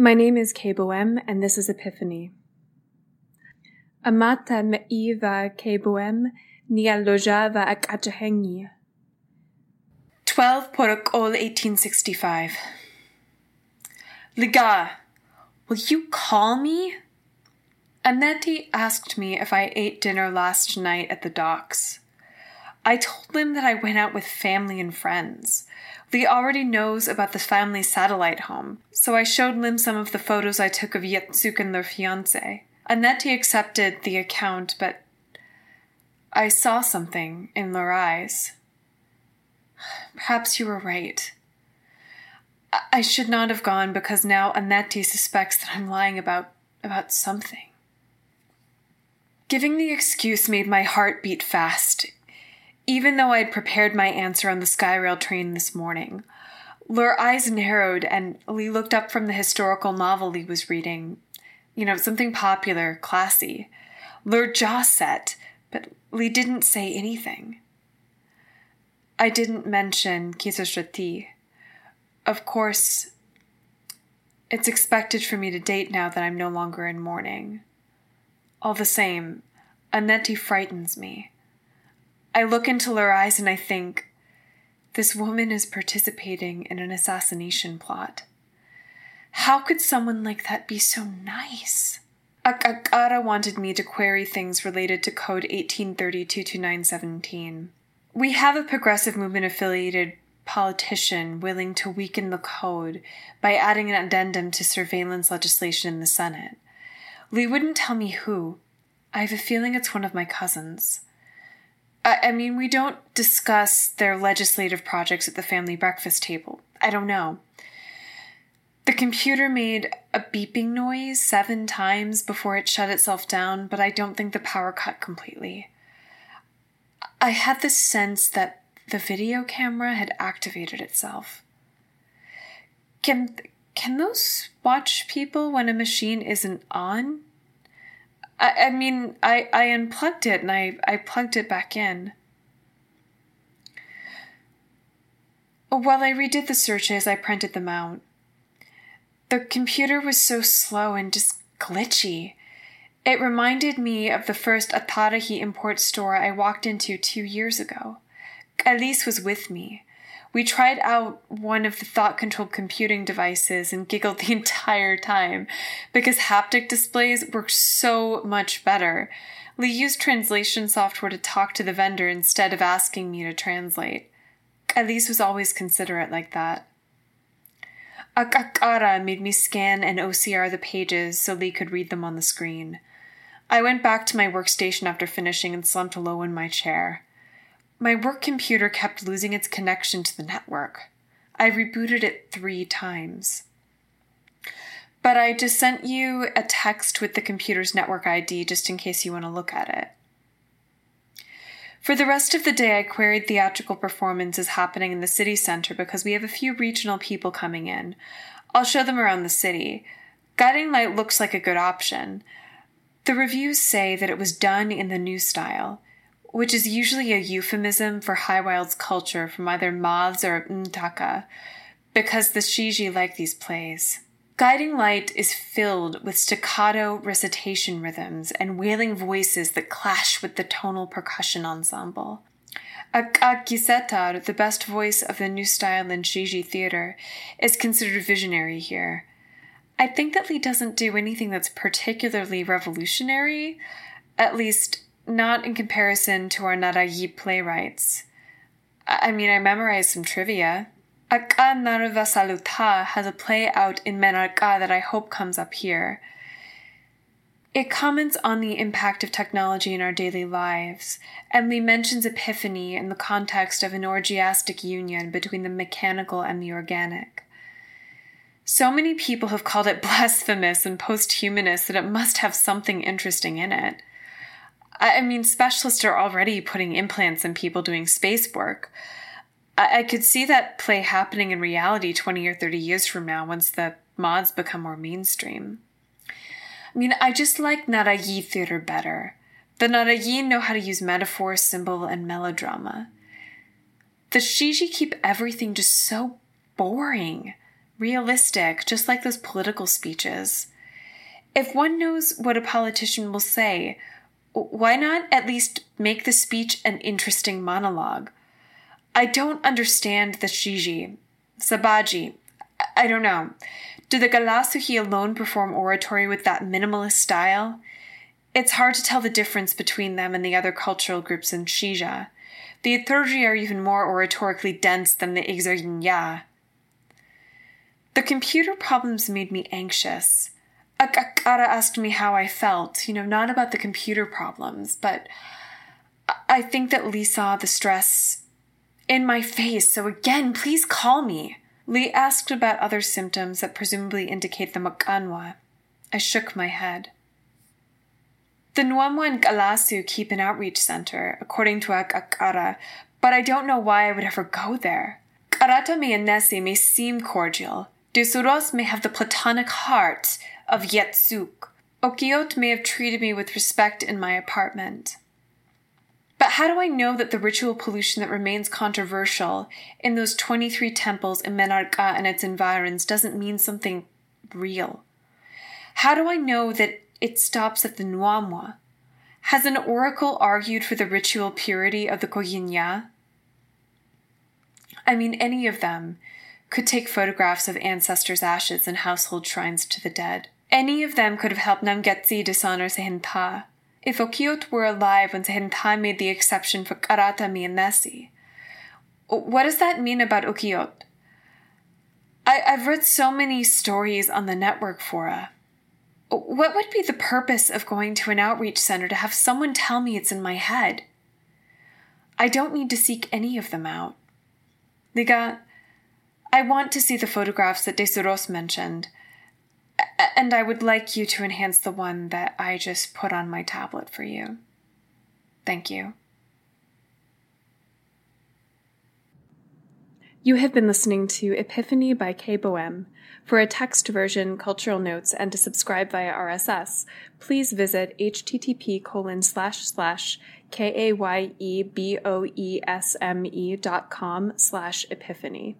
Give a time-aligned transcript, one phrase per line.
[0.00, 2.30] My name is Kaye Boesme, and this is Epiphany.
[4.06, 6.30] Amata me'iva Kaye Boesme,
[6.70, 8.70] nialojava akajahengi.
[10.24, 12.52] 12 Porokol 1865.
[14.36, 14.90] Liga,
[15.68, 16.94] will you call me?
[18.04, 21.98] Annette asked me if I ate dinner last night at the docks.
[22.88, 25.66] I told him that I went out with family and friends.
[26.10, 30.18] Lee already knows about the family satellite home, so I showed Lim some of the
[30.18, 32.64] photos I took of Yetsuk and their fiance.
[32.86, 35.02] Annette accepted the account, but
[36.32, 38.52] I saw something in their eyes.
[40.16, 41.30] Perhaps you were right.
[42.90, 46.52] I should not have gone because now Annette suspects that I'm lying about
[46.82, 47.68] about something.
[49.48, 52.06] Giving the excuse made my heart beat fast.
[52.88, 56.24] Even though I had prepared my answer on the Skyrail train this morning,
[56.88, 61.18] Lure eyes narrowed and Lee looked up from the historical novel Lee was reading.
[61.74, 63.68] You know, something popular, classy.
[64.24, 65.36] Lure jaw set,
[65.70, 67.60] but Lee didn't say anything.
[69.18, 71.26] I didn't mention Kisoshrati.
[72.24, 73.10] Of course,
[74.50, 77.60] it's expected for me to date now that I'm no longer in mourning.
[78.62, 79.42] All the same,
[79.92, 81.32] Annette frightens me.
[82.38, 84.06] I look into her eyes and I think,
[84.92, 88.22] this woman is participating in an assassination plot.
[89.32, 91.98] How could someone like that be so nice?
[92.46, 97.72] Akakara wanted me to query things related to Code 1832 to 917.
[98.14, 100.12] We have a progressive movement affiliated
[100.44, 103.02] politician willing to weaken the code
[103.42, 106.56] by adding an addendum to surveillance legislation in the Senate.
[107.32, 108.60] Lee wouldn't tell me who.
[109.12, 111.00] I have a feeling it's one of my cousins.
[112.22, 116.60] I, mean, we don't discuss their legislative projects at the family breakfast table.
[116.80, 117.38] I don't know.
[118.86, 123.90] The computer made a beeping noise seven times before it shut itself down, but I
[123.90, 125.68] don't think the power cut completely.
[127.20, 131.42] I had the sense that the video camera had activated itself.
[133.02, 133.36] Can
[133.74, 137.20] can those watch people when a machine isn't on?
[138.40, 142.12] I, I mean, I, I unplugged it and I, I plugged it back in.
[145.70, 148.00] While I redid the searches, I printed them out.
[149.28, 152.34] The computer was so slow and just glitchy.
[153.04, 157.98] It reminded me of the first Atarahi import store I walked into two years ago.
[158.64, 159.84] Elise was with me.
[160.32, 165.46] We tried out one of the thought controlled computing devices and giggled the entire time
[165.92, 169.10] because haptic displays work so much better.
[169.56, 174.10] Lee used translation software to talk to the vendor instead of asking me to translate.
[174.76, 176.68] Elise was always considerate like that.
[178.16, 182.22] Akakara made me scan and OCR the pages so Lee could read them on the
[182.22, 182.80] screen.
[183.50, 187.04] I went back to my workstation after finishing and slumped low in my chair.
[187.80, 190.90] My work computer kept losing its connection to the network.
[191.36, 193.44] I rebooted it three times.
[195.02, 199.04] But I just sent you a text with the computer's network ID just in case
[199.04, 199.88] you want to look at it.
[201.80, 205.72] For the rest of the day, I queried theatrical performances happening in the city center
[205.74, 207.94] because we have a few regional people coming in.
[208.52, 209.84] I'll show them around the city.
[210.36, 212.24] Guiding Light looks like a good option.
[213.04, 215.80] The reviews say that it was done in the new style
[216.28, 221.24] which is usually a euphemism for Highwild's culture from either moths or mtaka,
[221.94, 224.00] because the Shiji like these plays.
[224.36, 230.44] Guiding Light is filled with staccato recitation rhythms and wailing voices that clash with the
[230.44, 232.22] tonal percussion ensemble.
[232.94, 236.96] Akisetar, the best voice of the new style in Shiji theater,
[237.38, 239.06] is considered visionary here.
[239.78, 243.58] I think that Lee doesn't do anything that's particularly revolutionary,
[244.16, 248.04] at least not in comparison to our Narayi playwrights.
[248.86, 250.68] I mean, I memorized some trivia.
[251.10, 256.00] Aka Narva Saluta has a play out in Menarka that I hope comes up here.
[257.54, 260.98] It comments on the impact of technology in our daily lives,
[261.30, 266.42] and Lee mentions epiphany in the context of an orgiastic union between the mechanical and
[266.42, 267.24] the organic.
[268.44, 273.38] So many people have called it blasphemous and posthumanist that it must have something interesting
[273.38, 273.82] in it.
[274.80, 278.72] I mean, specialists are already putting implants in people doing space work.
[279.56, 283.26] I, I could see that play happening in reality 20 or 30 years from now
[283.26, 285.58] once the mods become more mainstream.
[286.08, 289.16] I mean, I just like Narayi theater better.
[289.58, 292.90] The Narayi know how to use metaphor, symbol, and melodrama.
[294.10, 296.18] The Shiji keep everything just so
[296.56, 297.34] boring.
[297.78, 300.48] realistic, just like those political speeches.
[301.34, 303.78] If one knows what a politician will say,
[304.44, 308.10] why not at least make the speech an interesting monologue?
[308.94, 310.96] I don't understand the Shiji,
[311.40, 312.14] Sabaji.
[312.76, 313.30] I don't know.
[313.88, 317.60] Do the Galasuhi alone perform oratory with that minimalist style?
[318.34, 322.08] It's hard to tell the difference between them and the other cultural groups in Shija.
[322.62, 326.22] The Iturgi are even more oratorically dense than the Exoyinya.
[327.94, 330.30] The computer problems made me anxious.
[330.80, 335.08] Akara asked me how I felt, you know, not about the computer problems, but
[336.28, 338.22] I think that Lee saw the stress
[338.88, 341.36] in my face, so again, please call me.
[341.66, 345.34] Lee asked about other symptoms that presumably indicate the Makanwa.
[345.92, 346.90] I shook my head.
[348.54, 352.56] The Nwamwa and Galasu keep an outreach center, according to Akara,
[353.00, 355.00] but I don't know why I would ever go there.
[355.30, 357.68] Karatami and Nesi may seem cordial.
[357.92, 360.18] Dusuros may have the platonic heart
[360.48, 361.48] of Yetsuk.
[361.82, 364.96] Okiot may have treated me with respect in my apartment.
[366.18, 369.48] But how do I know that the ritual pollution that remains controversial
[369.78, 373.86] in those 23 temples in Menarka and its environs doesn't mean something
[374.34, 374.82] real?
[375.74, 378.54] How do I know that it stops at the Nwamwa?
[379.22, 382.86] Has an oracle argued for the ritual purity of the Koyinya?
[384.84, 385.98] I mean, any of them
[386.50, 390.28] could take photographs of ancestors' ashes and household shrines to the dead.
[390.50, 393.44] Any of them could have helped Namgyatsi dishonor Sehinta.
[393.82, 398.10] If Okiot were alive when Sehinta made the exception for Karatami and Nesi,
[399.08, 400.70] what does that mean about Okiot?
[402.26, 405.30] I, have read so many stories on the network fora.
[406.10, 409.80] What would be the purpose of going to an outreach center to have someone tell
[409.80, 410.82] me it's in my head?
[412.18, 413.94] I don't need to seek any of them out.
[414.94, 415.40] Liga,
[416.32, 418.88] I want to see the photographs that Desuros mentioned
[419.98, 423.42] and I would like you to enhance the one that I just put on my
[423.42, 424.38] tablet for you.
[425.44, 425.94] Thank you.
[430.22, 432.86] You have been listening to Epiphany by Kaye Boesme.
[433.24, 436.86] For a text version, cultural notes, and to subscribe via RSS,
[437.18, 440.18] please visit http colon slash slash
[440.50, 445.56] k a y e b o e s m e dot com slash epiphany.